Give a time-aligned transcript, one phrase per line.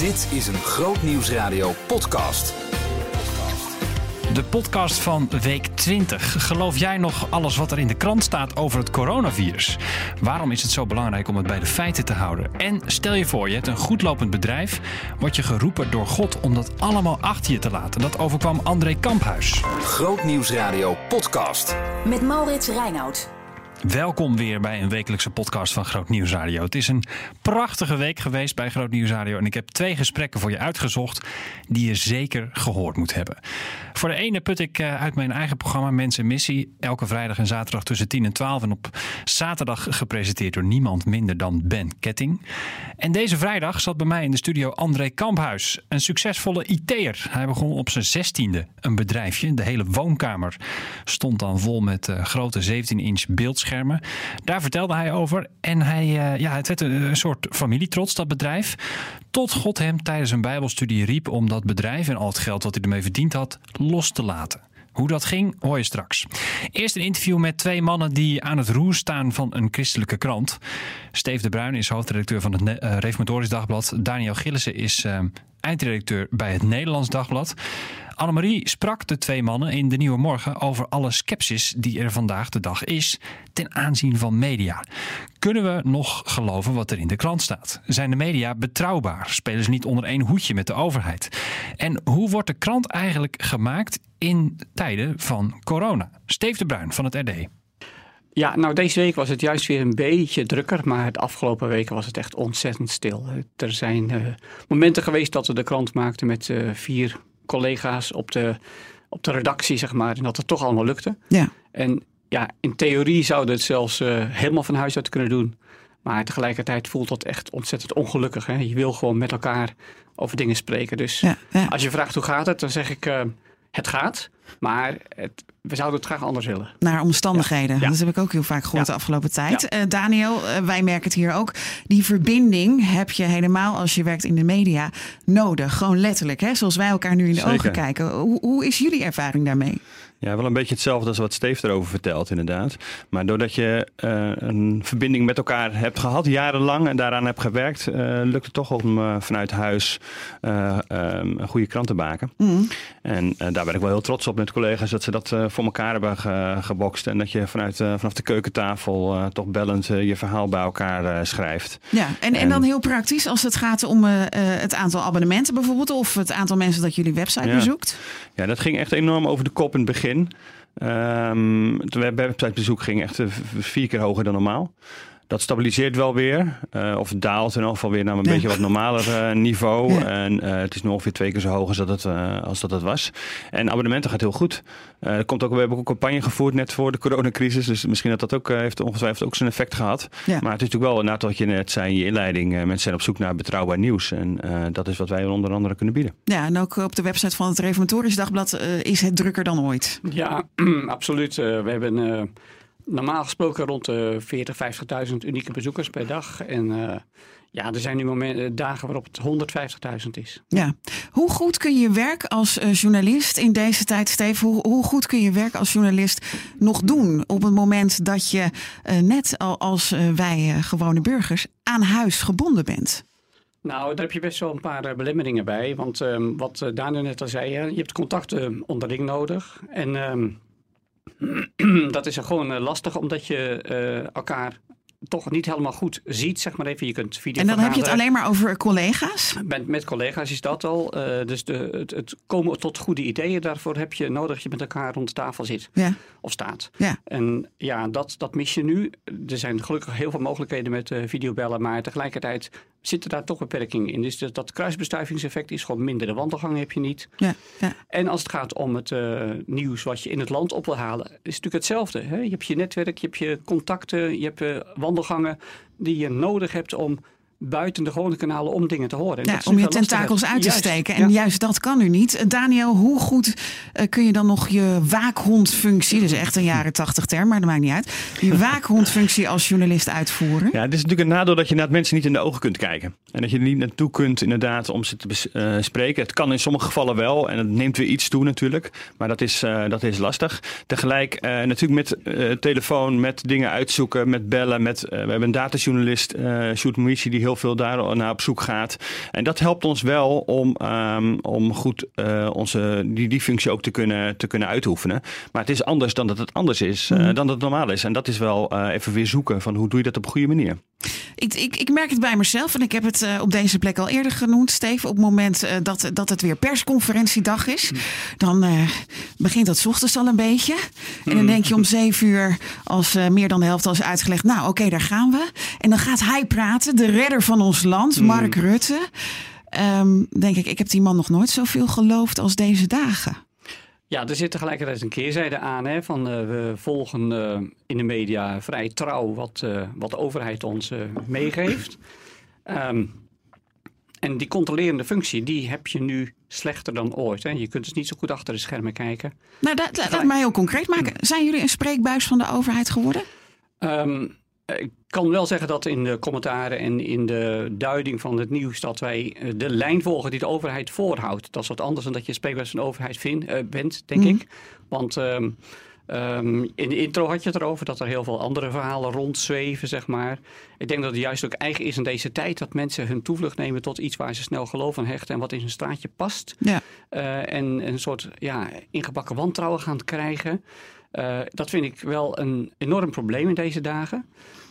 [0.00, 2.54] Dit is een Groot Nieuwsradio podcast.
[4.32, 6.46] De podcast van week 20.
[6.46, 9.78] Geloof jij nog alles wat er in de krant staat over het coronavirus?
[10.20, 12.54] Waarom is het zo belangrijk om het bij de feiten te houden?
[12.56, 14.80] En stel je voor, je hebt een goed lopend bedrijf.
[15.18, 18.00] Word je geroepen door God om dat allemaal achter je te laten?
[18.00, 19.62] Dat overkwam André Kamphuis.
[19.80, 21.76] Groot Nieuwsradio podcast.
[22.04, 23.39] Met Maurits Reinoud.
[23.88, 26.62] Welkom weer bij een wekelijkse podcast van Groot Nieuws Radio.
[26.62, 27.04] Het is een
[27.42, 31.26] prachtige week geweest bij Groot Nieuws Radio en ik heb twee gesprekken voor je uitgezocht
[31.68, 33.38] die je zeker gehoord moet hebben.
[33.92, 37.46] Voor de ene put ik eh, uit mijn eigen programma Mensen Missie elke vrijdag en
[37.46, 38.88] zaterdag tussen 10 en 12 en op
[39.24, 42.46] zaterdag gepresenteerd door niemand minder dan Ben Ketting.
[42.96, 47.26] En deze vrijdag zat bij mij in de studio André Kamphuis, een succesvolle IT'er.
[47.30, 49.54] Hij begon op zijn zestiende een bedrijfje.
[49.54, 50.56] De hele woonkamer
[51.04, 53.68] stond dan vol met uh, grote 17-inch beeldschermen
[54.44, 55.46] daar vertelde hij over.
[55.60, 58.74] En hij, uh, ja, het werd een, soort familietrots, dat bedrijf.
[59.30, 62.74] Tot God hem tijdens een Bijbelstudie riep om dat bedrijf en al het geld wat
[62.74, 64.60] hij ermee verdiend had, los te laten.
[64.92, 66.26] Hoe dat ging, hoor je straks.
[66.70, 70.58] Eerst een interview met twee mannen die aan het roer staan van een christelijke krant.
[71.12, 73.92] Steve de Bruin is hoofdredacteur van het uh, Reformatorisch Dagblad.
[73.96, 75.18] Daniel Gillissen is uh,
[75.60, 77.54] eindredacteur bij het Nederlands Dagblad.
[78.20, 82.48] Annemarie sprak de twee mannen in de Nieuwe Morgen over alle scepsis die er vandaag
[82.48, 83.20] de dag is
[83.52, 84.84] ten aanzien van media.
[85.38, 87.80] Kunnen we nog geloven wat er in de krant staat?
[87.86, 89.28] Zijn de media betrouwbaar?
[89.30, 91.40] Spelen ze niet onder één hoedje met de overheid?
[91.76, 96.10] En hoe wordt de krant eigenlijk gemaakt in tijden van corona?
[96.26, 97.30] Steef de Bruin van het RD.
[98.32, 101.94] Ja, nou deze week was het juist weer een beetje drukker, maar de afgelopen weken
[101.94, 103.26] was het echt ontzettend stil.
[103.56, 104.26] Er zijn uh,
[104.68, 107.20] momenten geweest dat we de krant maakten met uh, vier
[107.50, 108.54] collega's op de,
[109.08, 111.16] op de redactie, zeg maar, en dat het toch allemaal lukte.
[111.28, 111.48] Ja.
[111.70, 115.54] En ja, in theorie zouden het zelfs uh, helemaal van huis uit kunnen doen.
[116.02, 118.46] Maar tegelijkertijd voelt dat echt ontzettend ongelukkig.
[118.46, 118.54] Hè?
[118.54, 119.74] Je wil gewoon met elkaar
[120.14, 120.96] over dingen spreken.
[120.96, 121.66] Dus ja, ja.
[121.66, 123.20] als je vraagt hoe gaat het, dan zeg ik uh,
[123.70, 124.30] het gaat.
[124.60, 126.68] Maar het, we zouden het graag anders willen.
[126.78, 127.80] Naar omstandigheden.
[127.80, 127.88] Ja.
[127.88, 128.92] Dat heb ik ook heel vaak gehoord Ja.
[128.92, 129.60] de afgelopen tijd.
[129.62, 129.68] Ja.
[129.68, 131.54] Eh, Daniel, eh, wij merken het hier ook.
[131.86, 134.90] Die verbinding heb je helemaal als je werkt in de media
[135.24, 135.76] nodig.
[135.76, 136.54] Gewoon letterlijk, hè?
[136.54, 137.52] zoals wij elkaar nu in de Zeker.
[137.52, 138.10] ogen kijken.
[138.10, 139.80] Hoe, hoe is jullie ervaring daarmee?
[140.22, 142.76] Ja, wel een beetje hetzelfde als wat Steve erover vertelt, inderdaad.
[143.08, 147.86] Maar doordat je eh, een verbinding met elkaar hebt gehad, jarenlang, en daaraan hebt gewerkt,
[147.86, 150.00] eh, lukt het toch om eh, vanuit huis
[150.40, 152.32] eh, ehm, een goede krant te maken.
[152.36, 152.68] Mm.
[153.02, 155.92] En daar ben ik wel heel trots op met collega's dat ze dat voor elkaar
[155.92, 157.06] hebben ge- gebokst.
[157.06, 161.78] En dat je vanuit, vanaf de keukentafel toch bellend je verhaal bij elkaar schrijft.
[161.88, 165.90] Ja, en, en En- dan heel praktisch als het gaat om het aantal abonnementen bijvoorbeeld...
[165.90, 167.54] of het aantal mensen dat jullie website Ja.
[167.54, 167.98] bezoekt.
[168.34, 170.08] Ja, dat ging echt enorm over de kop in het begin.
[170.74, 173.20] Ehm het web- websitebezoek ging echt
[173.58, 174.72] vier keer hoger dan normaal.
[175.30, 178.30] Dat stabiliseert wel weer, eh, of daalt in elk geval weer naar een Ja.
[178.30, 179.92] beetje wat normaler eh, niveau.
[179.92, 180.04] Ja.
[180.06, 182.60] En eh, het is nu ongeveer twee keer zo hoog als dat het, eh, als
[182.60, 183.10] dat het was.
[183.50, 184.62] En abonnementen gaat heel goed.
[185.00, 187.66] Eh, er komt ook, we hebben ook een campagne gevoerd net voor de coronacrisis.
[187.66, 190.08] Dus misschien dat dat ook heeft ongetwijfeld ook zijn effect gehad.
[190.10, 190.38] Ja.
[190.40, 192.78] Maar het is natuurlijk wel, inderdaad wat je net zei in je inleiding, eh, mensen
[192.78, 194.12] zijn op zoek naar betrouwbaar nieuws.
[194.12, 196.12] En eh, dat is wat wij onder andere kunnen bieden.
[196.24, 200.00] Ja, en ook op de website van het Reformatorisch Dagblad is het drukker dan ooit.
[200.10, 200.42] Ja,
[200.86, 201.38] absoluut.
[201.38, 202.30] Eh, we hebben
[202.90, 204.56] normaal gesproken rond de 40,
[205.08, 206.42] 50.000 unieke bezoekers per dag.
[206.42, 206.96] En eh,
[207.50, 209.20] ja, er zijn nu momenten, dagen waarop het
[210.04, 210.42] 150.000 is.
[210.48, 210.74] Ja.
[211.10, 214.44] Hoe goed kun je werk als eh, journalist in deze tijd, Steve?
[214.44, 216.26] Hoe, hoe goed kun je werk als journalist
[216.58, 218.50] nog doen op het moment dat je
[218.82, 223.04] eh, net al als eh, wij eh, gewone burgers aan huis gebonden bent?
[223.62, 225.76] Nou, daar heb je best wel een paar eh, belemmeringen bij.
[225.76, 229.62] Want ehm, wat eh, Daniel net al zei, hè, je hebt contacten onderling nodig.
[229.68, 230.28] En ehm,
[231.90, 234.60] dat is gewoon eh, lastig, omdat je eh, elkaar
[235.08, 236.86] toch niet helemaal goed ziet, zeg maar even.
[236.86, 239.36] Je kunt video En dan heb je het alleen maar over collega's.
[239.44, 240.92] Met, met collega's is dat al.
[240.92, 244.48] Eh, dus de, het, het komen tot goede ideeën, daarvoor heb je nodig dat je
[244.48, 246.70] met elkaar rond de tafel zit Ja, of staat.
[246.76, 246.98] ja.
[247.04, 248.90] En ja, dat, dat mis je nu.
[249.28, 254.02] Er zijn gelukkig heel veel mogelijkheden met videobellen, maar tegelijkertijd zitten daar toch beperkingen in.
[254.02, 256.06] Dus dat, dat kruisbestuivingseffect is gewoon minder.
[256.06, 257.08] De wandelgangen heb je niet.
[257.16, 257.72] ja, ja.
[257.88, 260.76] En als het gaat om het eh, nieuws wat je in het land op wil
[260.76, 262.00] halen, is het natuurlijk hetzelfde.
[262.00, 262.16] Hè?
[262.16, 265.38] Je hebt je netwerk, je hebt je contacten, je hebt eh, wandelgangen
[265.76, 266.98] die je nodig hebt om
[267.42, 269.24] buiten de gewone kanalen om dingen te horen.
[269.24, 270.96] Ja, om je tentakels uit te Juist, steken.
[270.96, 271.00] ja.
[271.02, 272.14] En juist dat kan nu niet.
[272.14, 273.34] Eh, Daniel, hoe goed
[273.72, 277.40] eh, kun je dan nog je waakhondfunctie, dat is echt een jaren tachtig term, maar
[277.40, 277.92] dat maakt niet uit.
[278.20, 280.48] Je waakhondfunctie als journalist uitvoeren?
[280.52, 282.56] Ja, het is natuurlijk een nadeel dat je inderdaad mensen niet in de ogen kunt
[282.56, 282.94] kijken.
[283.10, 286.02] En dat je er niet naartoe kunt inderdaad om ze te bes- eh, spreken.
[286.02, 288.70] Het kan in sommige gevallen wel en het neemt weer iets toe natuurlijk.
[288.96, 290.42] Maar dat is, eh, dat is lastig.
[290.66, 294.62] Tegelijk eh, natuurlijk met eh, telefoon, met dingen uitzoeken, met bellen.
[294.62, 298.20] Met, we hebben een datajournalist, eh Sjoerd Moïsi, die heel heel veel daar naar op
[298.20, 298.76] zoek gaat.
[299.10, 301.86] En dat helpt ons wel om, ehm, om goed
[302.32, 305.00] onze, die, die functie ook te kunnen, te kunnen uitoefenen.
[305.32, 306.98] Maar het is anders dan dat het anders is, mm.
[306.98, 307.84] dan dat het normaal is.
[307.84, 310.26] En dat is wel even weer zoeken van hoe doe je dat op een goede
[310.26, 310.56] manier.
[311.14, 313.88] Ik, ik, ik merk het bij mezelf en ik heb het op deze plek al
[313.88, 314.88] eerder genoemd, Steven.
[314.88, 317.70] Op het moment dat, dat het weer persconferentiedag is,
[318.16, 318.46] dan
[319.16, 320.56] begint dat ochtends al een beetje.
[321.04, 324.24] En dan denk je om zeven uur, als meer dan de helft al is uitgelegd,
[324.24, 325.30] nou oké, daar gaan we.
[325.58, 328.06] En dan gaat hij praten, de redder van ons land, hmm.
[328.06, 328.88] Mark Rutte.
[329.78, 333.16] Um, denk ik, ik heb die man nog nooit zoveel geloofd als deze dagen.
[333.90, 335.66] Ja, er zit tegelijkertijd een keerzijde aan.
[335.66, 339.96] Hè, van, uh, we volgen uh, in de media vrij trouw wat, uh, wat de
[339.96, 340.72] overheid ons
[341.06, 341.78] meegeeft.
[342.44, 343.08] Um,
[343.98, 347.22] en die controlerende functie, die heb je nu slechter dan ooit.
[347.22, 347.30] Hè?
[347.30, 349.12] Je kunt dus niet zo goed achter de schermen kijken.
[349.38, 350.92] Nou, dat, laat mij heel concreet maken.
[351.00, 353.02] Zijn jullie een spreekbuis van de overheid geworden?
[353.58, 354.16] Um,
[354.58, 358.60] ik kan wel zeggen dat in de commentaren en in de duiding van het nieuws
[358.60, 361.32] dat wij eh, de lijn volgen die de overheid voorhoudt.
[361.32, 364.00] Dat is wat anders dan dat je spreekbuis van de overheid vind, uh, bent, denk
[364.00, 364.08] mm.
[364.08, 364.26] ik.
[364.68, 365.36] Want um,
[365.94, 369.68] Um, in de intro had je het erover dat er heel veel andere verhalen rondzweven,
[369.68, 370.18] zeg maar.
[370.58, 373.36] Ik denk dat het juist ook eigen is in deze tijd dat mensen hun toevlucht
[373.36, 376.36] nemen tot iets waar ze snel geloof aan hechten en wat in hun straatje past.
[376.38, 376.60] Ja.
[376.90, 380.44] Uh, en een soort ja, ingebakken wantrouwen gaan krijgen.
[380.92, 384.06] Uh, dat vind ik wel een enorm probleem in deze dagen.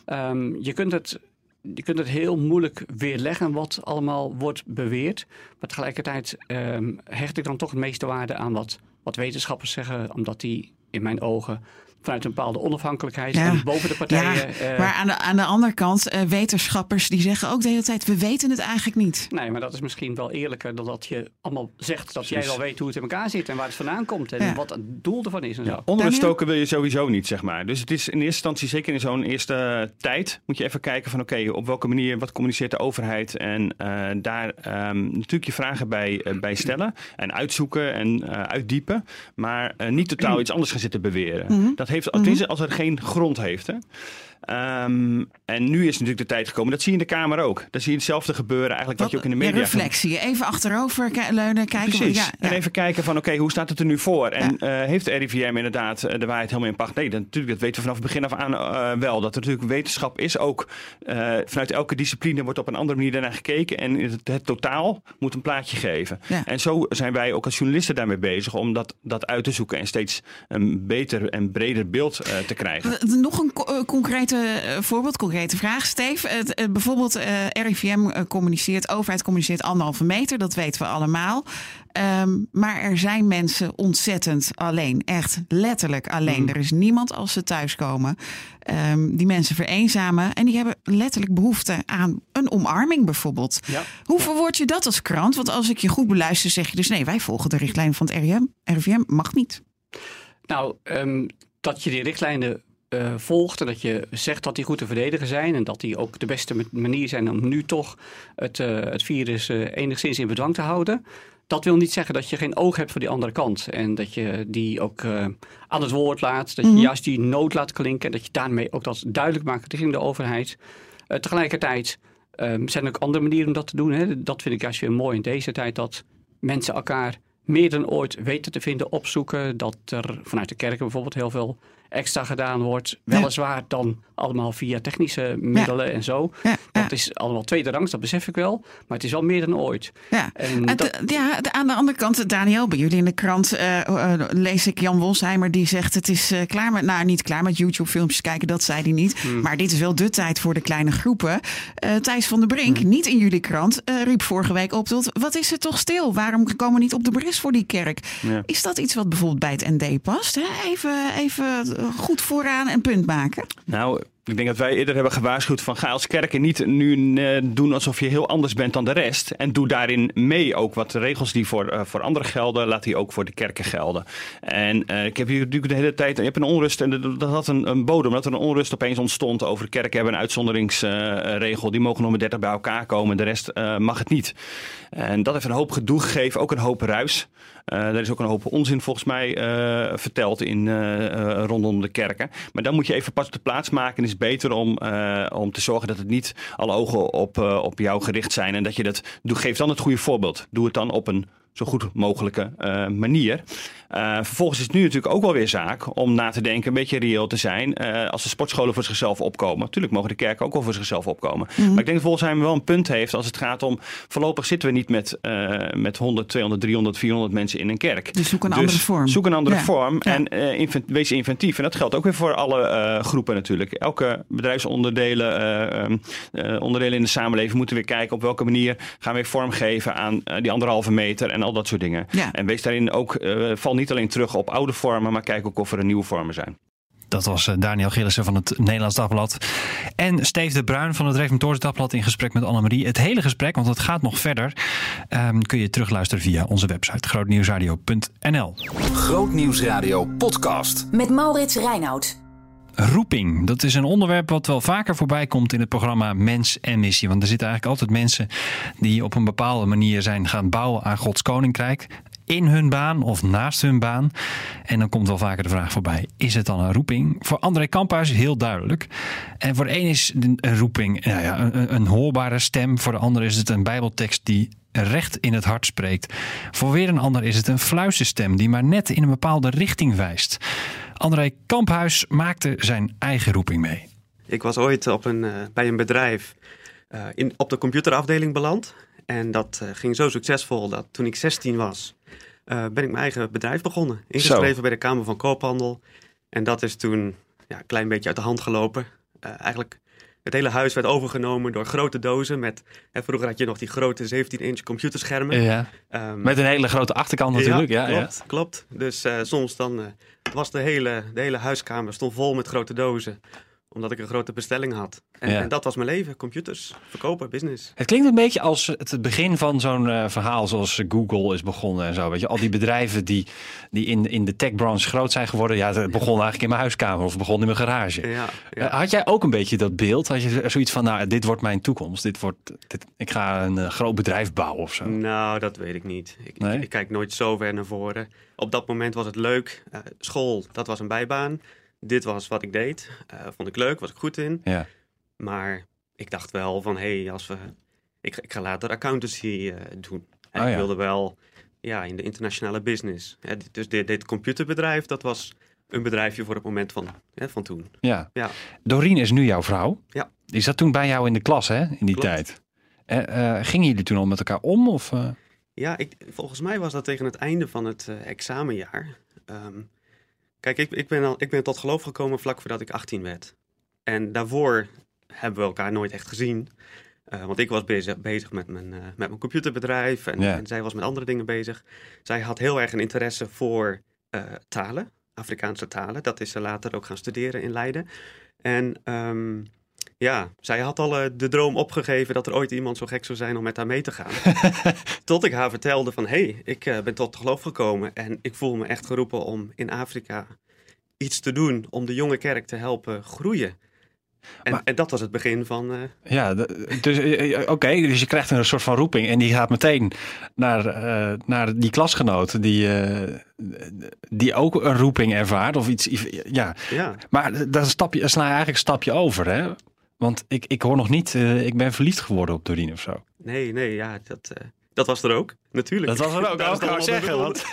[0.05, 1.19] Um, je kunt het
[1.61, 5.25] je kunt het heel moeilijk weerleggen wat allemaal wordt beweerd.
[5.59, 10.13] Maar tegelijkertijd um, hecht ik dan toch het meeste waarde aan wat, wat wetenschappers zeggen,
[10.13, 11.63] omdat die in mijn ogen
[12.01, 14.47] vanuit een bepaalde onafhankelijkheid en boven de partijen.
[14.59, 17.69] Ja, uh, maar aan de, aan de andere kant, uh, wetenschappers die zeggen ook de
[17.69, 19.27] hele tijd, we weten het eigenlijk niet.
[19.29, 22.57] Nee, maar dat is misschien wel eerlijker dan dat je allemaal zegt dat jij wel
[22.57, 25.23] weet hoe het in elkaar zit en waar het vandaan komt en wat het doel
[25.23, 25.57] ervan is.
[25.57, 27.65] En ja, onderstoken wil je sowieso niet, zeg maar.
[27.65, 31.11] Dus het is in eerste instantie, zeker in zo'n eerste tijd, moet je even kijken
[31.11, 34.47] van oké, op welke manier, wat communiceert de overheid en uh, daar
[34.89, 39.05] um, natuurlijk je vragen bij, bij stellen en uitzoeken en uitdiepen,
[39.35, 41.45] maar niet totaal iets anders gaan zitten beweren.
[41.47, 41.75] Mm -hmm.
[41.75, 43.67] Dat heeft, mm als er geen grond heeft.
[43.67, 43.73] Hè.
[44.49, 46.71] Um, en nu is natuurlijk de tijd gekomen.
[46.71, 47.65] Dat zie je in de Kamer ook.
[47.69, 49.59] Dan zie je hetzelfde gebeuren eigenlijk wat, wat je ook in de media...
[49.59, 50.19] reflectie.
[50.19, 51.97] Even achterover leunen, kijken.
[51.97, 52.17] Precies.
[52.17, 52.49] Ja, ja.
[52.49, 54.27] En even kijken van oké, hoe staat het er nu voor?
[54.27, 54.81] En ja.
[54.81, 56.95] uh, heeft de RIVM inderdaad uh, de waarheid helemaal in pacht?
[56.95, 59.21] Nee, dat, natuurlijk, dat weten we vanaf het begin af aan uh, wel.
[59.21, 60.67] Dat er natuurlijk wetenschap is ook...
[61.45, 63.77] vanuit elke discipline wordt op een andere manier daarnaar gekeken.
[63.77, 66.19] En het, het totaal moet een plaatje geven.
[66.45, 68.53] En zo zijn wij ook als journalisten daarmee bezig...
[68.53, 72.15] om dat, dat uit te zoeken en steeds een beter en breder beeld
[72.47, 73.21] te krijgen.
[73.21, 73.85] Nog een
[74.29, 76.43] concrete voorbeeld, concrete vraag, Steve.
[76.59, 81.45] Uh, bijvoorbeeld uh, RIVM communiceert, overheid communiceert anderhalve meter, dat weten we allemaal.
[82.21, 86.41] Um, maar er zijn mensen ontzettend alleen, echt letterlijk alleen.
[86.41, 86.49] Mm.
[86.49, 88.15] Er is niemand als ze thuiskomen.
[88.91, 93.59] Um, die mensen vereenzamen en die hebben letterlijk behoefte aan een omarming bijvoorbeeld.
[93.65, 93.83] Ja.
[94.03, 95.35] Hoe verwoord je dat als krant?
[95.35, 98.07] Want als ik je goed beluister, zeg je dus nee, wij volgen de richtlijnen van
[98.07, 98.43] het RIVM.
[98.63, 99.61] RIVM mag niet.
[100.45, 101.27] Nou, um,
[101.61, 105.27] dat je die richtlijnen uh, volgt en dat je zegt dat die goed te verdedigen
[105.27, 107.97] zijn en dat die ook de beste manier zijn om nu toch
[108.35, 111.05] het, uh, het virus uh, enigszins in bedwang te houden.
[111.47, 114.13] Dat wil niet zeggen dat je geen oog hebt voor die andere kant en dat
[114.13, 115.05] je die ook
[115.67, 116.81] aan het woord laat, dat je mm-hmm.
[116.83, 119.99] juist die nood laat klinken en dat je daarmee ook dat duidelijk maakt richting de
[119.99, 120.57] overheid.
[121.07, 121.99] tegelijkertijd
[122.35, 123.91] um, zijn er ook andere manieren om dat te doen.
[123.91, 124.23] Hè.
[124.23, 126.03] Dat vind ik juist weer mooi in deze tijd dat
[126.39, 129.57] mensen elkaar meer dan ooit weten te vinden, opzoeken.
[129.57, 131.57] Dat er vanuit de kerken bijvoorbeeld heel veel
[131.89, 132.99] extra gedaan wordt.
[133.03, 136.31] Weliswaar dan allemaal via technische middelen en zo.
[136.71, 138.61] Dat is allemaal tweede rangs, dat besef ik wel.
[138.87, 139.91] Maar het is wel meer dan ooit.
[140.09, 140.99] Ja, en dat...
[141.05, 144.79] ja aan de andere kant, Daniel, bij jullie in de krant uh, uh, lees ik
[144.79, 148.21] Jan Wolsheimer die zegt het is uh, klaar met, nou niet klaar met YouTube filmpjes
[148.21, 149.19] kijken, dat zei hij niet.
[149.19, 149.41] Hmm.
[149.41, 151.39] Maar dit is wel de tijd voor de kleine groepen.
[152.01, 152.89] Thijs van der Brink, hmm.
[152.89, 156.13] niet in jullie krant, riep vorige week op tot wat is er toch stil?
[156.13, 157.99] Waarom komen we niet op de bris voor die kerk?
[158.21, 158.43] Ja.
[158.45, 160.35] Is dat iets wat bijvoorbeeld bij het ND past?
[160.35, 160.45] Hè?
[160.65, 163.45] Even, even goed vooraan een punt maken?
[163.65, 167.41] Nou, ik denk dat wij eerder hebben gewaarschuwd van ga als kerken niet nu uh,
[167.43, 169.29] doen alsof je heel anders bent dan de rest.
[169.31, 172.95] En doe daarin mee ook wat regels die voor, uh, voor anderen gelden, laat die
[172.95, 174.03] ook voor de kerken gelden.
[174.41, 177.29] En uh, ik heb hier natuurlijk de hele tijd, je hebt een onrust en dat
[177.29, 181.71] had een, een bodem, dat er een onrust opeens ontstond over kerken hebben een uitzonderingsregel.
[181.71, 184.35] die mogen nog met 30 bij elkaar komen, de rest mag het niet.
[184.89, 187.27] En dat heeft een hoop gedoe gegeven, ook een hoop ruis.
[187.65, 189.37] Er is ook een hoop onzin volgens mij
[189.95, 190.69] verteld in,
[191.45, 192.29] rondom de kerken.
[192.53, 194.03] Maar dan moet je even pas op de plaats maken.
[194.03, 194.77] Is beter om,
[195.33, 198.55] om te zorgen dat het niet alle ogen op, op jou gericht zijn.
[198.55, 200.47] En dat je dat doe, geef dan het goede voorbeeld.
[200.51, 201.25] Doe het dan op een
[201.59, 203.43] zo goed mogelijke uh, manier.
[203.95, 206.73] Uh, vervolgens is het nu natuurlijk ook wel weer zaak om na te denken, een
[206.73, 207.73] beetje reëel te zijn.
[207.81, 209.59] Uh, als de sportscholen voor zichzelf opkomen.
[209.59, 211.47] Natuurlijk mogen de kerken ook wel voor zichzelf opkomen.
[211.49, 211.69] Mm -hmm.
[211.69, 213.79] Maar ik denk dat Volksheim wel een punt heeft als het gaat om.
[214.07, 215.17] Voorlopig zitten we niet met,
[215.75, 218.13] met 100, 200, 300, 400 mensen in een kerk.
[218.13, 219.07] Dus zoek een dus andere vorm.
[219.07, 219.61] Zoek een andere ja.
[219.61, 220.13] vorm ja.
[220.13, 221.57] en invent, wees inventief.
[221.57, 223.73] En dat geldt ook weer voor alle groepen natuurlijk.
[223.73, 225.99] Elke bedrijfsonderdelen
[226.59, 230.51] onderdelen in de samenleving moeten weer kijken op welke manier gaan we vormgeven aan die
[230.51, 232.07] anderhalve meter en al dat soort dingen.
[232.11, 232.31] Ja.
[232.31, 235.59] En wees daarin ook, uh, val niet alleen terug op oude vormen, maar kijk ook
[235.59, 236.57] of er nieuwe vormen zijn.
[237.07, 239.37] Dat was eh, Daniel Gillissen van het Nederlands Dagblad.
[239.95, 242.85] En Steve de Bruin van het Reformatorisch Dagblad in gesprek met Annemarie.
[242.85, 244.53] Het hele gesprek, want het gaat nog verder,
[245.09, 248.53] um, kun je terugluisteren via onze website grootnieuwsradio.nl.
[248.93, 250.87] Grootnieuwsradio podcast.
[250.91, 252.28] Met Maurits Reinoud.
[252.79, 256.79] Roeping, dat is een onderwerp wat wel vaker voorbij komt in het programma Mens en
[256.79, 257.07] Missie.
[257.07, 258.27] Want er zitten eigenlijk altijd mensen
[258.79, 261.87] die op een bepaalde manier zijn gaan bouwen aan Gods Koninkrijk
[262.25, 264.11] in hun baan of naast hun baan.
[264.65, 267.15] En dan komt wel vaker de vraag voorbij: is het dan een roeping?
[267.19, 268.87] Voor André Kamphuis heel duidelijk.
[269.37, 272.79] En voor de een is een roeping nou ja, een, een hoorbare stem.
[272.79, 276.13] Voor de ander is het een Bijbeltekst die recht in het hart spreekt.
[276.51, 279.95] Voor weer een ander is het een fluisterstem die maar net in een bepaalde richting
[279.95, 280.37] wijst.
[280.99, 283.89] André Kamphuis maakte zijn eigen roeping mee.
[284.25, 286.35] Ik was ooit op een, uh, bij een bedrijf
[286.89, 288.75] uh, in, op de computerafdeling beland.
[289.05, 291.95] En dat uh, ging zo succesvol dat toen ik 16 was,
[292.45, 294.03] ben ik mijn eigen bedrijf begonnen.
[294.07, 294.61] Ingeschreven zo.
[294.61, 295.79] bij de Kamer van Koophandel.
[296.29, 297.15] En dat is toen
[297.47, 298.85] ja, een klein beetje uit de hand gelopen.
[299.19, 299.79] eigenlijk
[300.23, 302.39] het hele huis werd overgenomen door grote dozen.
[302.39, 305.41] Met, hè, vroeger had je nog die grote 17-inch computerschermen.
[305.41, 305.69] Ja.
[305.91, 307.69] Um, met een hele grote achterkant natuurlijk.
[307.69, 308.15] Ja, ja klopt.
[308.17, 308.23] Ja.
[308.27, 308.65] klopt.
[308.69, 309.85] Dus uh, soms dan uh,
[310.33, 313.21] was de hele, de hele huiskamer stond vol met grote dozen
[313.69, 315.01] omdat ik een grote bestelling had.
[315.19, 315.41] En, ja.
[315.41, 316.15] en, dat was mijn leven.
[316.15, 317.71] Computers, verkopen, business.
[317.75, 321.85] Het klinkt een beetje als het begin van zo'n uh, verhaal zoals Google is begonnen
[321.85, 322.09] en zo.
[322.09, 323.27] Weet je, al die bedrijven die,
[323.71, 325.57] die in, in de techbranche groot zijn geworden.
[325.57, 328.07] Ja, het begon eigenlijk in mijn huiskamer of begon in mijn garage.
[328.07, 328.65] Ja, ja.
[328.65, 330.07] Uh, had jij ook een beetje dat beeld?
[330.07, 332.03] Had je zoiets van, nou, dit wordt mijn toekomst.
[332.03, 334.85] Dit wordt, dit, ik ga een uh, groot bedrijf bouwen of zo.
[334.85, 336.17] Nou, dat weet ik niet.
[336.23, 336.55] Ik, nee?
[336.55, 338.09] ik, ik kijk nooit zo ver naar voren.
[338.35, 339.63] Op dat moment was het leuk.
[339.99, 341.39] school, dat was een bijbaan
[341.79, 342.89] dit was wat ik deed.
[343.13, 344.41] Uh, vond ik leuk, was ik goed in.
[344.43, 344.67] Ja.
[345.15, 347.35] Maar ik dacht wel van, hé, hey, als we...
[348.01, 350.07] Ik, ik ga later accountancy uh, doen.
[350.31, 350.57] En Oh, ik ja.
[350.59, 351.17] wilde wel
[351.59, 353.17] ja, in de internationale business.
[353.51, 355.33] Dus dit, dit computerbedrijf, dat was
[355.67, 357.65] een bedrijfje voor het moment van, hè, van toen.
[357.79, 358.09] Ja.
[358.13, 358.29] Ja.
[358.63, 359.81] Doreen is nu jouw vrouw.
[359.87, 360.11] Ja.
[360.25, 362.01] Die zat toen bij jou in de klas, hè, in die Klopt.
[362.01, 362.41] tijd.
[362.85, 364.69] Eh, eh, gingen jullie toen al met elkaar om?
[364.69, 365.09] Of, eh?
[365.53, 368.97] Ja, ik, volgens mij was dat tegen het einde van het eh, examenjaar.
[369.25, 369.61] Ehm,
[370.39, 373.35] kijk, ik, ik, ben al, ik ben tot geloof gekomen vlak voordat ik 18 werd.
[373.83, 374.67] En daarvoor
[375.07, 376.49] hebben we elkaar nooit echt gezien.
[377.03, 380.73] Eh, want ik was bezig, bezig met, mijn, eh, met mijn computerbedrijf en, zij was
[380.73, 381.63] met andere dingen bezig.
[382.03, 386.03] Zij had heel erg een interesse voor eh, talen, Afrikaanse talen.
[386.03, 387.87] Dat is ze later ook gaan studeren in Leiden.
[388.41, 389.43] En ehm,
[389.99, 393.17] ja, zij had al eh, de droom opgegeven dat er ooit iemand zo gek zou
[393.17, 394.33] zijn om met haar mee te gaan.
[395.03, 398.35] tot ik haar vertelde van, hé, hey, ik eh, ben tot geloof gekomen en ik
[398.35, 400.27] voel me echt geroepen om in Afrika
[400.97, 403.53] iets te doen om de jonge kerk te helpen groeien.
[404.43, 405.77] En, Maar- en dat was het begin van, eh,
[406.11, 406.33] Ja,
[406.81, 409.91] dus, oké, dus je krijgt een soort van roeping en die gaat meteen
[410.35, 410.63] naar,
[411.25, 412.69] naar die klasgenoot die,
[414.09, 415.87] die ook een roeping ervaart of iets.
[416.31, 419.49] Ja, ja, maar dan, stap je, sla je eigenlijk een stapje over, hè?
[419.99, 423.03] Want ik, ik hoor nog niet, eh, ik ben verliefd geworden op Doreen of zo.
[423.17, 425.97] nee, nee, ja, dat, eh, dat was er ook, natuurlijk.
[425.97, 427.17] Dat was er ook, dat wou het ik zeggen.
[427.17, 427.45] Want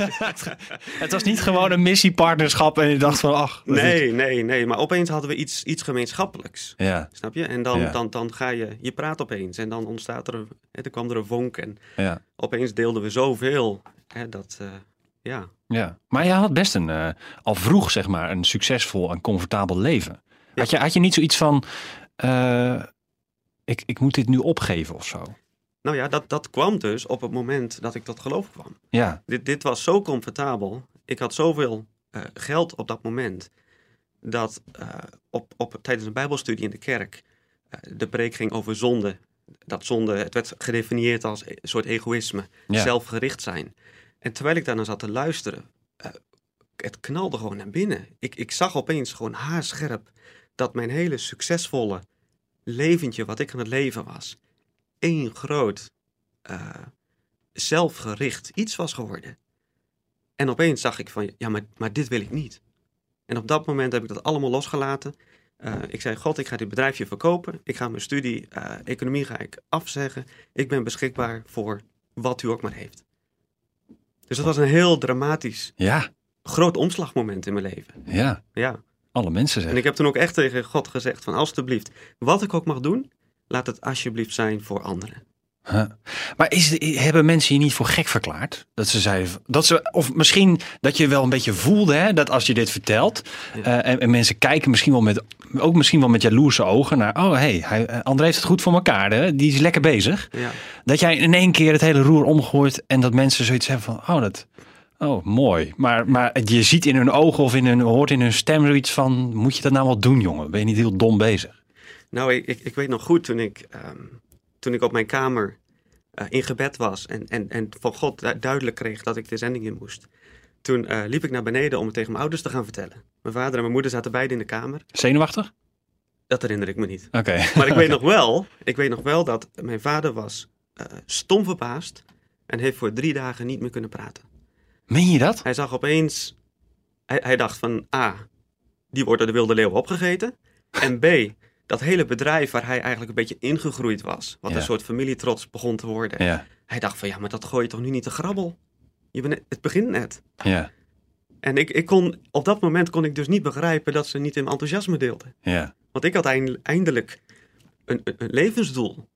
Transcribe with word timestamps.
het 1.02 1.12
was 1.12 1.22
niet 1.22 1.40
gewoon 1.40 1.70
een 1.70 1.82
missiepartnerschap 1.82 2.78
en 2.78 2.88
je 2.88 2.96
dacht 2.98 3.20
van, 3.20 3.34
ach. 3.34 3.62
is- 3.64 3.72
Nee, 3.72 4.12
nee, 4.12 4.42
nee, 4.44 4.66
maar 4.66 4.78
opeens 4.78 5.08
hadden 5.08 5.30
we 5.30 5.36
iets, 5.36 5.64
iets 5.64 5.82
gemeenschappelijks. 5.82 6.74
Ja, 6.76 7.08
Snap 7.12 7.34
je? 7.34 7.46
En 7.46 7.62
dan, 7.62 7.80
Ja. 7.80 7.90
dan, 7.90 8.10
dan 8.10 8.32
ga 8.34 8.48
je, 8.48 8.68
je 8.80 8.92
praat 8.92 9.20
opeens 9.22 9.58
en 9.58 9.68
dan 9.68 9.86
ontstaat 9.86 10.28
er, 10.28 10.34
hè, 10.72 10.82
er 10.82 10.90
kwam 10.90 11.10
er 11.10 11.16
een 11.16 11.26
vonk 11.26 11.56
en 11.56 11.78
ja. 11.96 12.20
opeens 12.36 12.74
deelden 12.74 13.02
we 13.02 13.10
zoveel. 13.10 13.82
Hè, 14.08 14.28
dat, 14.28 14.56
eh, 14.60 14.66
ja. 15.22 15.48
Ja, 15.68 15.98
maar 16.08 16.24
je 16.24 16.32
had 16.32 16.52
best 16.52 16.74
een, 16.74 17.14
al 17.42 17.54
vroeg 17.54 17.90
zeg 17.90 18.06
maar, 18.06 18.30
een 18.30 18.44
succesvol 18.44 19.10
en 19.10 19.20
comfortabel 19.20 19.78
leven. 19.78 20.22
Had, 20.54 20.70
je, 20.70 20.76
had 20.76 20.92
je 20.92 21.00
niet 21.00 21.14
zoiets 21.14 21.36
van, 21.36 21.62
eh, 22.16 22.82
ik, 23.64 23.82
ik 23.86 24.00
moet 24.00 24.14
dit 24.14 24.28
nu 24.28 24.38
opgeven 24.38 24.94
of 24.94 25.06
zo? 25.06 25.24
Nou 25.82 25.96
ja, 25.96 26.08
dat, 26.08 26.28
dat 26.28 26.50
kwam 26.50 26.78
dus 26.78 27.06
op 27.06 27.20
het 27.20 27.30
moment 27.30 27.82
dat 27.82 27.94
ik 27.94 28.04
tot 28.04 28.20
geloof 28.20 28.50
kwam. 28.50 28.76
Ja, 28.88 29.22
Dit, 29.26 29.44
dit 29.44 29.62
was 29.62 29.82
zo 29.82 30.02
comfortabel. 30.02 30.86
Ik 31.04 31.18
had 31.18 31.34
zoveel 31.34 31.86
eh, 32.10 32.22
geld 32.34 32.74
op 32.74 32.88
dat 32.88 33.02
moment. 33.02 33.50
Dat 34.20 34.62
eh, 34.72 34.88
op, 35.30 35.54
op, 35.56 35.78
tijdens 35.82 36.06
een 36.06 36.12
bijbelstudie 36.12 36.64
in 36.64 36.70
de 36.70 36.78
kerk 36.78 37.22
de 37.96 38.08
preek 38.08 38.34
ging 38.34 38.50
over 38.52 38.76
zonde. 38.76 39.18
Dat 39.66 39.84
zonde, 39.84 40.16
het 40.16 40.34
werd 40.34 40.54
gedefinieerd 40.58 41.24
als 41.24 41.46
een 41.46 41.58
soort 41.62 41.84
egoïsme. 41.84 42.48
Ja. 42.68 42.82
Zelfgericht 42.82 43.42
zijn. 43.42 43.74
En 44.18 44.32
terwijl 44.32 44.56
ik 44.56 44.64
daarna 44.64 44.84
zat 44.84 44.98
te 44.98 45.10
luisteren, 45.10 45.70
het 46.76 47.00
knalde 47.00 47.36
gewoon 47.36 47.56
naar 47.56 47.70
binnen. 47.70 48.06
Ik, 48.18 48.34
ik 48.34 48.50
zag 48.50 48.76
opeens 48.76 49.12
gewoon 49.12 49.32
haarscherp 49.32 50.10
dat 50.56 50.74
mijn 50.74 50.90
hele 50.90 51.18
succesvolle 51.18 52.02
leventje 52.64 53.24
wat 53.24 53.38
ik 53.38 53.52
aan 53.52 53.58
het 53.58 53.68
leven 53.68 54.04
was, 54.04 54.38
één 54.98 55.34
groot 55.34 55.90
eh, 56.42 56.70
zelfgericht 57.52 58.50
iets 58.54 58.76
was 58.76 58.92
geworden. 58.92 59.38
En 60.36 60.48
opeens 60.50 60.80
zag 60.80 60.98
ik 60.98 61.10
van, 61.10 61.30
ja, 61.38 61.48
maar, 61.48 61.62
maar 61.76 61.92
dit 61.92 62.08
wil 62.08 62.20
ik 62.20 62.30
niet. 62.30 62.60
En 63.26 63.36
op 63.36 63.48
dat 63.48 63.66
moment 63.66 63.92
heb 63.92 64.02
ik 64.02 64.08
dat 64.08 64.22
allemaal 64.22 64.50
losgelaten. 64.50 65.14
Eh, 65.56 65.74
ik 65.88 66.00
zei, 66.00 66.16
God, 66.16 66.38
ik 66.38 66.48
ga 66.48 66.56
dit 66.56 66.68
bedrijfje 66.68 67.06
verkopen. 67.06 67.60
Ik 67.64 67.76
ga 67.76 67.88
mijn 67.88 68.02
studie 68.02 68.48
eh, 68.48 68.74
economie 68.84 69.24
ga 69.24 69.38
ik 69.38 69.58
afzeggen. 69.68 70.26
Ik 70.52 70.68
ben 70.68 70.84
beschikbaar 70.84 71.42
voor 71.46 71.80
wat 72.14 72.42
u 72.42 72.48
ook 72.48 72.62
maar 72.62 72.72
heeft. 72.72 73.04
Dus 74.26 74.36
dat 74.36 74.46
was 74.46 74.56
een 74.56 74.64
heel 74.68 74.98
dramatisch, 74.98 75.72
Ja, 75.76 76.12
groot 76.42 76.76
omslagmoment 76.76 77.46
in 77.46 77.52
mijn 77.52 77.64
leven. 77.64 78.02
ja. 78.04 78.44
Ja. 78.52 78.82
Alle 79.16 79.30
mensen 79.30 79.56
En 79.56 79.60
zeggen. 79.62 79.78
ik 79.78 79.84
heb 79.84 79.94
toen 79.94 80.06
ook 80.06 80.16
echt 80.16 80.34
tegen 80.34 80.64
God 80.64 80.88
gezegd 80.88 81.24
van 81.24 81.34
alstublieft, 81.34 81.90
wat 82.18 82.42
ik 82.42 82.54
ook 82.54 82.64
mag 82.64 82.80
doen, 82.80 83.10
laat 83.48 83.66
het 83.66 83.80
alsjeblieft 83.80 84.34
zijn 84.34 84.62
voor 84.62 84.82
anderen. 84.82 85.22
Huh. 85.70 85.82
Maar 86.36 86.50
is, 86.50 86.76
hebben 86.98 87.24
mensen 87.24 87.54
je 87.54 87.60
niet 87.60 87.72
voor 87.74 87.86
gek 87.86 88.06
verklaard? 88.06 88.66
Dat 88.74 88.88
ze 88.88 89.00
zeiden, 89.00 89.30
dat 89.46 89.66
ze, 89.66 89.88
of 89.92 90.14
misschien 90.14 90.60
dat 90.80 90.96
je 90.96 91.08
wel 91.08 91.22
een 91.22 91.28
beetje 91.28 91.52
voelde 91.52 91.94
hè, 91.94 92.12
dat 92.12 92.30
als 92.30 92.46
je 92.46 92.54
dit 92.54 92.70
vertelt. 92.70 93.22
eh, 93.62 93.86
en, 93.86 94.00
en 94.00 94.10
mensen 94.10 94.38
kijken 94.38 94.70
misschien 94.70 94.92
wel 94.92 95.00
met, 95.00 95.22
ook 95.58 95.74
misschien 95.74 96.00
wel 96.00 96.08
met 96.08 96.22
jaloerse 96.22 96.62
ogen 96.64 96.98
naar. 96.98 97.16
Oh 97.16 97.32
hey, 97.32 97.62
hij- 97.64 98.02
André 98.02 98.24
heeft 98.24 98.36
het 98.36 98.46
goed 98.46 98.62
voor 98.62 98.72
elkaar. 98.72 99.10
Hè? 99.12 99.34
Die 99.36 99.52
is 99.52 99.58
lekker 99.58 99.80
bezig. 99.80 100.28
Ja. 100.32 100.50
Dat 100.84 101.00
jij 101.00 101.16
in 101.16 101.34
één 101.34 101.52
keer 101.52 101.72
het 101.72 101.80
hele 101.80 102.02
roer 102.02 102.24
omgooit 102.24 102.82
en 102.86 103.00
dat 103.00 103.14
mensen 103.14 103.44
zoiets 103.44 103.66
hebben 103.66 103.84
van, 103.84 104.00
oh 104.16 104.20
dat, 104.20 104.46
oh 104.98 105.24
mooi. 105.24 105.72
Maar, 105.76 106.08
maar 106.10 106.40
je 106.44 106.62
ziet 106.62 106.86
in 106.86 106.96
hun 106.96 107.10
ogen 107.10 107.44
of 107.44 107.54
in 107.54 107.66
hun, 107.66 107.80
hoort 107.80 108.10
in 108.10 108.20
hun 108.20 108.32
stem 108.32 108.66
zoiets 108.66 108.92
van, 108.92 109.12
moet 109.34 109.56
je 109.56 109.62
dat 109.62 109.72
nou 109.72 109.86
wel 109.86 109.98
doen 109.98 110.20
jongen? 110.20 110.50
Ben 110.50 110.60
je 110.60 110.66
niet 110.66 110.76
heel 110.76 110.96
dom 110.96 111.18
bezig? 111.18 111.62
Nou, 112.10 112.34
ik, 112.34 112.46
ik, 112.46 112.60
ik 112.60 112.74
weet 112.74 112.88
nog 112.88 113.02
goed 113.02 113.24
toen 113.24 113.38
ik, 113.38 113.66
ehm, 113.70 113.96
toen 114.58 114.74
ik 114.74 114.82
op 114.82 114.92
mijn 114.92 115.06
kamer 115.06 115.58
eh, 116.10 116.26
in 116.28 116.42
gebed 116.42 116.76
was 116.76 117.06
en, 117.06 117.26
en, 117.28 117.48
en 117.50 117.68
van 117.80 117.94
God 117.94 118.20
du- 118.20 118.38
duidelijk 118.38 118.76
kreeg 118.76 119.02
dat 119.02 119.16
ik 119.16 119.28
de 119.28 119.36
zending 119.36 119.64
in 119.64 119.76
moest. 119.78 120.06
Toen 120.60 120.86
eh, 120.86 121.02
liep 121.06 121.24
ik 121.24 121.30
naar 121.30 121.42
beneden 121.42 121.78
om 121.78 121.84
het 121.84 121.94
tegen 121.94 122.08
mijn 122.10 122.20
ouders 122.20 122.42
te 122.42 122.48
gaan 122.48 122.64
vertellen. 122.64 123.02
Mijn 123.22 123.34
vader 123.34 123.54
en 123.54 123.60
mijn 123.60 123.72
moeder 123.72 123.90
zaten 123.90 124.10
beide 124.12 124.32
in 124.32 124.38
de 124.38 124.44
kamer. 124.44 124.80
Zenuwachtig? 124.86 125.52
Dat 126.26 126.42
herinner 126.42 126.68
ik 126.68 126.76
me 126.76 126.86
niet. 126.86 127.08
Oké. 127.10 127.44
Maar 127.56 127.66
ik 127.66 127.74
weet 127.74 127.88
nog 127.98 128.02
wel, 128.02 128.46
ik 128.64 128.76
weet 128.76 128.90
nog 128.90 129.02
wel 129.02 129.24
dat 129.24 129.48
mijn 129.62 129.80
vader 129.80 130.12
was 130.12 130.48
eh, 130.74 130.86
stom 131.06 131.44
verbaasd 131.44 132.04
en 132.46 132.58
heeft 132.58 132.76
voor 132.76 132.92
drie 132.92 133.12
dagen 133.12 133.46
niet 133.46 133.60
meer 133.60 133.70
kunnen 133.70 133.90
praten. 133.90 134.22
Meen 134.86 135.10
je 135.10 135.18
dat? 135.18 135.42
Hij 135.42 135.54
zag 135.54 135.74
opeens, 135.74 136.36
hij, 137.06 137.20
hij 137.22 137.36
dacht 137.36 137.58
van 137.58 137.86
A, 137.94 138.28
die 138.90 139.04
wordt 139.04 139.18
door 139.18 139.26
de 139.26 139.36
wilde 139.36 139.54
leeuw 139.54 139.70
opgegeten. 139.70 140.34
En 140.70 140.98
B, 140.98 141.06
dat 141.66 141.80
hele 141.80 142.04
bedrijf 142.04 142.50
waar 142.50 142.66
hij 142.66 142.80
eigenlijk 142.80 143.08
een 143.08 143.14
beetje 143.14 143.36
ingegroeid 143.38 144.00
was, 144.02 144.38
wat 144.40 144.50
Ja. 144.50 144.56
een 144.56 144.62
soort 144.62 144.82
familietrots 144.82 145.50
begon 145.50 145.76
te 145.76 145.86
worden. 145.86 146.24
Ja, 146.24 146.46
Hij 146.66 146.78
dacht 146.78 146.98
van 146.98 147.08
ja, 147.08 147.18
maar 147.18 147.28
dat 147.28 147.44
gooi 147.44 147.62
je 147.62 147.68
toch 147.70 147.80
nu 147.80 147.90
niet 147.90 148.02
te 148.02 148.10
grabbel? 148.10 148.58
Je 149.10 149.20
bent, 149.22 149.40
het 149.48 149.60
begint 149.60 149.88
net. 149.88 150.22
ja, 150.36 150.70
En 151.40 151.56
ik, 151.56 151.70
ik 151.70 151.86
kon, 151.86 152.26
op 152.30 152.44
dat 152.44 152.60
moment 152.60 152.90
kon 152.90 153.04
ik 153.04 153.14
dus 153.14 153.28
niet 153.28 153.42
begrijpen 153.42 153.92
dat 153.92 154.06
ze 154.06 154.18
niet 154.18 154.36
in 154.36 154.46
enthousiasme 154.48 154.96
deelden. 154.96 155.34
ja. 155.40 155.74
Want 155.92 156.04
ik 156.08 156.14
had 156.14 156.24
eind- 156.24 156.58
eindelijk 156.62 157.20
een, 157.84 158.00
een, 158.04 158.14
een 158.18 158.30
levensdoel. 158.30 159.08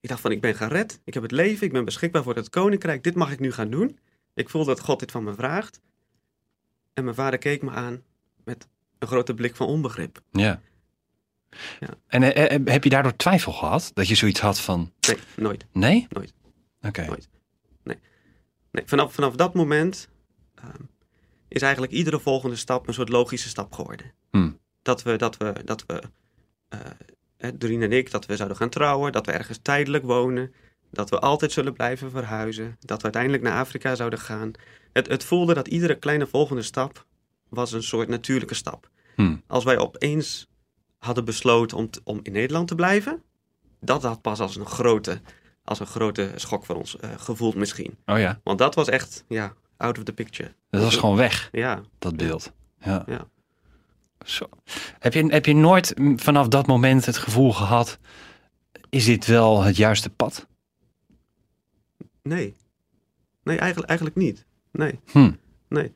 Ik 0.00 0.08
dacht 0.08 0.20
van, 0.20 0.30
ik 0.30 0.40
ben 0.40 0.54
gered, 0.54 1.00
ik 1.04 1.14
heb 1.14 1.22
het 1.22 1.32
leven, 1.32 1.66
ik 1.66 1.72
ben 1.72 1.84
beschikbaar 1.84 2.22
voor 2.22 2.34
het 2.36 2.48
koninkrijk, 2.50 3.02
dit 3.02 3.14
mag 3.14 3.32
ik 3.32 3.40
nu 3.40 3.52
gaan 3.52 3.70
doen. 3.70 3.98
Ik 4.36 4.48
voel 4.48 4.64
dat 4.64 4.80
God 4.80 4.98
dit 5.00 5.10
van 5.10 5.24
me 5.24 5.34
vraagt. 5.34 5.80
En 6.94 7.04
mijn 7.04 7.16
vader 7.16 7.38
keek 7.38 7.62
me 7.62 7.70
aan 7.70 8.02
met 8.44 8.68
een 8.98 9.08
grote 9.08 9.34
blik 9.34 9.56
van 9.56 9.66
onbegrip. 9.66 10.20
Ja. 10.30 10.60
Ja. 11.80 11.88
En 12.06 12.22
eh, 12.22 12.54
eh, 12.54 12.60
heb 12.64 12.84
je 12.84 12.90
daardoor 12.90 13.16
twijfel 13.16 13.52
gehad? 13.52 13.90
Dat 13.94 14.08
je 14.08 14.14
zoiets 14.14 14.40
had 14.40 14.60
van, 14.60 14.92
Nee, 15.00 15.18
nooit. 15.36 15.66
nee? 15.72 16.06
Nooit. 16.08 16.32
Oké. 16.80 17.04
Nooit. 17.04 17.28
Nee, 18.70 18.86
vanaf, 18.86 19.14
vanaf 19.14 19.36
dat 19.36 19.54
moment 19.54 20.08
ehm, 20.54 20.82
is 21.48 21.62
eigenlijk 21.62 21.92
iedere 21.92 22.20
volgende 22.20 22.56
stap 22.56 22.88
een 22.88 22.94
soort 22.94 23.08
logische 23.08 23.48
stap 23.48 23.72
geworden. 23.72 24.12
Hmm. 24.30 24.58
Dat 24.82 25.02
we, 25.02 25.16
dat 25.16 25.36
we, 25.36 25.54
dat 25.64 25.84
we 25.86 26.02
Doreen 27.54 27.82
en 27.82 27.92
ik, 27.92 28.10
dat 28.10 28.26
we 28.26 28.36
zouden 28.36 28.56
gaan 28.56 28.68
trouwen, 28.68 29.12
dat 29.12 29.26
we 29.26 29.32
ergens 29.32 29.58
tijdelijk 29.62 30.04
wonen, 30.04 30.54
dat 30.90 31.10
we 31.10 31.18
altijd 31.18 31.52
zullen 31.52 31.72
blijven 31.72 32.10
verhuizen, 32.10 32.76
dat 32.80 32.98
we 32.98 33.04
uiteindelijk 33.04 33.42
naar 33.42 33.58
Afrika 33.60 33.94
zouden 33.94 34.18
gaan. 34.18 34.50
Het, 34.92 35.08
het 35.08 35.24
voelde 35.24 35.54
dat 35.54 35.68
iedere 35.68 35.94
kleine 35.94 36.26
volgende 36.26 36.62
stap 36.62 37.06
was 37.48 37.72
een 37.72 37.82
soort 37.82 38.08
natuurlijke 38.08 38.54
stap. 38.54 38.90
Hmm. 39.14 39.42
Als 39.46 39.64
wij 39.64 39.78
opeens 39.78 40.48
hadden 40.98 41.24
besloten 41.24 41.76
om, 41.76 41.90
om 42.04 42.20
in 42.22 42.32
Nederland 42.32 42.68
te 42.68 42.74
blijven, 42.74 43.22
dat 43.80 44.02
had 44.02 44.20
pas 44.20 44.40
als 44.40 44.56
een 44.56 44.66
grote, 44.66 45.20
als 45.64 45.80
een 45.80 45.86
grote 45.86 46.32
schok 46.34 46.64
voor 46.64 46.76
ons 46.76 46.96
eh, 46.96 47.10
gevoeld 47.16 47.54
misschien. 47.54 47.96
Oh 48.06 48.18
ja, 48.18 48.40
Want 48.44 48.58
dat 48.58 48.74
was 48.74 48.88
echt, 48.88 49.24
ja, 49.28 49.54
out 49.76 49.98
of 49.98 50.04
the 50.04 50.12
picture. 50.12 50.54
dat 50.70 50.82
was 50.82 50.96
gewoon 50.96 51.16
weg, 51.16 51.48
Ja, 51.52 51.82
dat 51.98 52.16
beeld. 52.16 52.52
Ja. 52.80 53.04
Ja. 53.06 53.28
Zo. 54.24 54.48
Heb, 54.98 55.12
je, 55.14 55.26
heb 55.26 55.46
je 55.46 55.54
nooit 55.54 55.94
vanaf 56.16 56.48
dat 56.48 56.66
moment 56.66 57.06
het 57.06 57.16
gevoel 57.16 57.52
gehad, 57.52 57.98
is 58.90 59.04
dit 59.04 59.26
wel 59.26 59.62
het 59.62 59.76
juiste 59.76 60.10
pad? 60.10 60.46
Nee. 62.26 62.54
Nee, 63.42 63.58
eigenlijk, 63.58 63.88
eigenlijk 63.88 64.18
niet. 64.18 64.44
Nee, 64.72 64.98
Hm. 65.06 65.30
nee. 65.68 65.92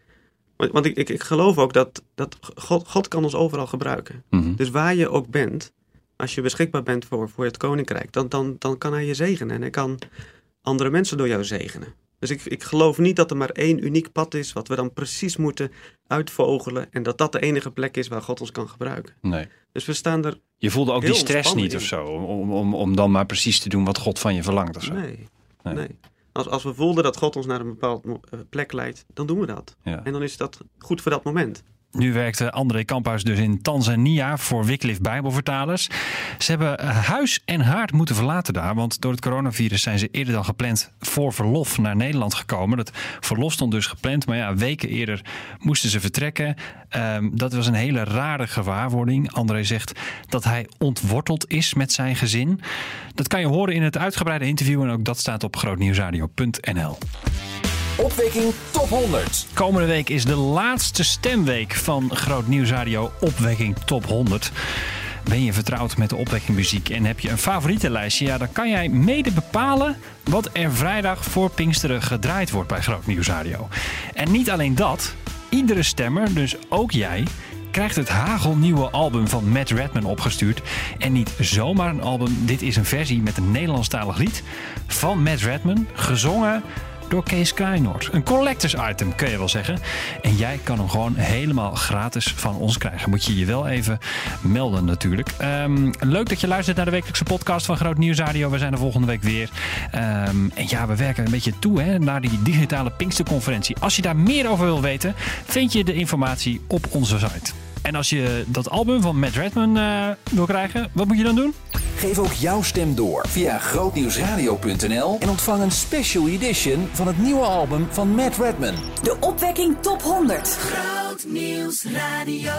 Want, 0.56 0.72
want 0.72 0.86
ik, 0.86 0.96
ik, 0.96 1.08
ik 1.08 1.22
geloof 1.22 1.58
ook 1.58 1.72
dat, 1.72 2.02
dat 2.14 2.36
God, 2.54 2.88
God 2.88 3.08
kan 3.08 3.24
ons 3.24 3.34
overal 3.34 3.66
gebruiken. 3.66 4.24
Mhm. 4.30 4.54
Dus 4.54 4.70
waar 4.70 4.94
je 4.94 5.08
ook 5.08 5.28
bent, 5.28 5.72
als 6.16 6.34
je 6.34 6.40
beschikbaar 6.40 6.82
bent 6.82 7.04
voor, 7.04 7.28
voor 7.28 7.44
het 7.44 7.56
koninkrijk, 7.56 8.12
dan, 8.12 8.28
dan, 8.28 8.56
dan 8.58 8.78
kan 8.78 8.92
hij 8.92 9.06
je 9.06 9.14
zegenen. 9.14 9.54
En 9.54 9.60
hij 9.60 9.70
kan 9.70 9.98
andere 10.62 10.90
mensen 10.90 11.16
door 11.16 11.28
jou 11.28 11.44
zegenen. 11.44 11.94
Dus 12.18 12.30
ik, 12.30 12.44
ik 12.44 12.62
geloof 12.62 12.98
niet 12.98 13.16
dat 13.16 13.30
er 13.30 13.36
maar 13.36 13.50
één 13.50 13.84
uniek 13.84 14.12
pad 14.12 14.34
is, 14.34 14.52
wat 14.52 14.68
we 14.68 14.76
dan 14.76 14.92
precies 14.92 15.36
moeten 15.36 15.72
uitvogelen. 16.06 16.86
En 16.90 17.02
dat 17.02 17.18
dat 17.18 17.32
de 17.32 17.40
enige 17.40 17.70
plek 17.70 17.96
is 17.96 18.08
waar 18.08 18.22
God 18.22 18.40
ons 18.40 18.52
kan 18.52 18.68
gebruiken. 18.68 19.14
Nee. 19.20 19.46
Dus 19.72 19.84
we 19.84 19.92
staan 19.92 20.24
er. 20.24 20.38
Je 20.56 20.70
voelde 20.70 20.92
ook 20.92 21.04
die 21.04 21.14
stress 21.14 21.54
niet 21.54 21.74
of 21.74 21.80
in. 21.80 21.86
zo, 21.86 22.04
om, 22.04 22.52
om, 22.52 22.74
om 22.74 22.96
dan 22.96 23.10
maar 23.10 23.26
precies 23.26 23.60
te 23.60 23.68
doen 23.68 23.84
wat 23.84 23.98
God 23.98 24.18
van 24.18 24.34
je 24.34 24.42
verlangt 24.42 24.76
of 24.76 24.82
zo. 24.84 24.92
Nee. 24.92 25.28
Nee. 25.62 25.74
nee. 25.74 25.98
Als, 26.32 26.48
als 26.48 26.62
we 26.62 26.74
voelden 26.74 27.04
dat 27.04 27.16
God 27.16 27.36
ons 27.36 27.46
naar 27.46 27.60
een 27.60 27.66
bepaald 27.68 28.04
mo- 28.04 28.20
eh, 28.30 28.40
plek 28.48 28.72
leidt, 28.72 29.04
dan 29.14 29.26
doen 29.26 29.38
we 29.40 29.46
dat. 29.46 29.76
Ja. 29.82 30.04
En 30.04 30.12
dan 30.12 30.22
is 30.22 30.36
dat 30.36 30.60
goed 30.78 31.00
voor 31.00 31.10
dat 31.10 31.24
moment. 31.24 31.62
Nu 31.92 32.12
werkte 32.12 32.50
André 32.50 32.84
Kamphuis 32.84 33.24
dus 33.24 33.38
in 33.38 33.62
Tanzania 33.62 34.36
voor 34.36 34.64
Wycliffe 34.64 35.02
Bijbelvertalers. 35.02 35.88
Ze 36.38 36.50
hebben 36.50 36.78
eh, 36.78 37.06
huis 37.06 37.40
en 37.44 37.60
haard 37.60 37.92
moeten 37.92 38.14
verlaten 38.14 38.54
daar, 38.54 38.74
want 38.74 39.00
door 39.00 39.10
het 39.10 39.20
coronavirus 39.20 39.82
zijn 39.82 39.98
ze 39.98 40.08
eerder 40.10 40.34
dan 40.34 40.44
gepland 40.44 40.92
voor 41.00 41.32
verlof 41.32 41.78
naar 41.78 41.96
Nederland 41.96 42.34
gekomen. 42.34 42.76
Dat 42.76 42.92
verlof 43.20 43.52
stond 43.52 43.72
dus 43.72 43.86
gepland, 43.86 44.26
maar 44.26 44.36
ja, 44.36 44.54
weken 44.54 44.88
eerder 44.88 45.20
moesten 45.58 45.90
ze 45.90 46.00
vertrekken. 46.00 46.56
Ehm, 46.88 47.28
dat 47.32 47.52
was 47.52 47.66
een 47.66 47.74
hele 47.74 48.04
rare 48.04 48.46
gewaarwording. 48.46 49.32
André 49.32 49.64
zegt 49.64 50.00
dat 50.28 50.44
hij 50.44 50.68
ontworteld 50.78 51.50
is 51.50 51.74
met 51.74 51.92
zijn 51.92 52.16
gezin. 52.16 52.60
Dat 53.14 53.28
kan 53.28 53.40
je 53.40 53.46
horen 53.46 53.74
in 53.74 53.82
het 53.82 53.98
uitgebreide 53.98 54.46
interview 54.46 54.82
en 54.82 54.90
ook 54.90 55.04
dat 55.04 55.18
staat 55.18 55.44
op 55.44 55.56
grootnieuwsradio.nl. 55.56 56.98
Opwekking 58.02 58.52
Top 58.70 58.88
100. 58.88 59.46
Komende 59.54 59.86
week 59.86 60.08
is 60.08 60.24
de 60.24 60.36
laatste 60.36 61.04
stemweek 61.04 61.74
van 61.74 62.10
Groot 62.16 62.46
Nieuwsradio 62.46 63.12
Opwekking 63.20 63.76
Top 63.84 64.06
100. 64.06 64.52
Ben 65.24 65.44
je 65.44 65.52
vertrouwd 65.52 65.96
met 65.96 66.08
de 66.08 66.16
opwekkingmuziek 66.16 66.88
en 66.88 67.04
heb 67.04 67.20
je 67.20 67.30
een 67.30 67.38
favorietenlijstje? 67.38 68.26
Ja, 68.26 68.38
dan 68.38 68.52
kan 68.52 68.70
jij 68.70 68.88
mede 68.88 69.30
bepalen 69.30 69.96
wat 70.24 70.50
er 70.52 70.72
vrijdag 70.72 71.24
voor 71.24 71.50
Pinksteren 71.50 72.02
gedraaid 72.02 72.50
wordt 72.50 72.68
bij 72.68 72.80
Groot 72.80 73.06
Nieuwsradio. 73.06 73.68
En 74.14 74.30
niet 74.30 74.50
alleen 74.50 74.74
dat, 74.74 75.14
iedere 75.48 75.82
stemmer, 75.82 76.34
dus 76.34 76.56
ook 76.68 76.90
jij, 76.90 77.24
krijgt 77.70 77.96
het 77.96 78.08
hagelnieuwe 78.08 78.90
album 78.90 79.28
van 79.28 79.48
Matt 79.48 79.70
Redman 79.70 80.04
opgestuurd. 80.04 80.62
En 80.98 81.12
niet 81.12 81.30
zomaar 81.38 81.90
een 81.90 82.02
album, 82.02 82.36
dit 82.40 82.62
is 82.62 82.76
een 82.76 82.84
versie 82.84 83.20
met 83.20 83.36
een 83.36 83.50
Nederlandstalig 83.50 84.16
lied 84.16 84.42
van 84.86 85.22
Matt 85.22 85.40
Redman, 85.40 85.86
gezongen 85.92 86.62
door 87.10 87.22
Kees 87.24 87.54
Kleinoord. 87.54 88.08
Een 88.12 88.22
collectors 88.22 88.74
item 88.90 89.14
kun 89.14 89.30
je 89.30 89.38
wel 89.38 89.48
zeggen. 89.48 89.78
En 90.22 90.36
jij 90.36 90.60
kan 90.62 90.78
hem 90.78 90.88
gewoon 90.88 91.14
helemaal 91.14 91.70
gratis 91.70 92.32
van 92.36 92.56
ons 92.56 92.78
krijgen. 92.78 93.10
Moet 93.10 93.24
je 93.24 93.38
je 93.38 93.44
wel 93.44 93.66
even 93.68 93.98
melden 94.40 94.84
natuurlijk. 94.84 95.28
Ehm, 95.38 95.92
leuk 95.98 96.28
dat 96.28 96.40
je 96.40 96.46
luistert 96.46 96.76
naar 96.76 96.84
de 96.84 96.90
wekelijkse 96.90 97.24
podcast 97.24 97.66
van 97.66 97.76
Groot 97.76 97.98
Nieuwsradio. 97.98 98.50
We 98.50 98.58
zijn 98.58 98.72
er 98.72 98.78
volgende 98.78 99.06
week 99.06 99.22
weer. 99.22 99.50
Ehm, 99.90 100.48
en 100.54 100.64
ja, 100.66 100.86
we 100.86 100.96
werken 100.96 101.24
een 101.24 101.30
beetje 101.30 101.58
toe 101.58 101.82
hè, 101.82 101.98
naar 101.98 102.20
die 102.20 102.42
digitale 102.42 102.90
Pinksterconferentie. 102.90 103.76
Als 103.80 103.96
je 103.96 104.02
daar 104.02 104.16
meer 104.16 104.48
over 104.48 104.64
wil 104.64 104.80
weten, 104.80 105.14
vind 105.44 105.72
je 105.72 105.84
de 105.84 105.94
informatie 105.94 106.60
op 106.66 106.86
onze 106.90 107.18
site. 107.18 107.69
En 107.82 107.94
als 107.94 108.10
je 108.10 108.44
dat 108.46 108.70
album 108.70 109.00
van 109.02 109.18
Matt 109.18 109.34
Redman 109.34 109.76
eh, 109.76 110.08
wil 110.30 110.46
krijgen, 110.46 110.90
wat 110.92 111.06
moet 111.06 111.16
je 111.16 111.24
dan 111.24 111.34
doen? 111.34 111.54
Geef 111.96 112.18
ook 112.18 112.32
jouw 112.32 112.62
stem 112.62 112.94
door 112.94 113.24
via 113.28 113.58
grootnieuwsradio.nl 113.58 115.16
en 115.20 115.28
ontvang 115.28 115.62
een 115.62 115.70
special 115.70 116.28
edition 116.28 116.88
van 116.92 117.06
het 117.06 117.18
nieuwe 117.18 117.44
album 117.44 117.86
van 117.90 118.08
Matt 118.08 118.36
Redman. 118.36 118.74
De 119.02 119.16
opwekking 119.20 119.76
top 119.80 120.02
100. 120.02 120.48
Groot 120.48 121.24
Nieuws 121.28 121.84
Radio. 121.84 122.52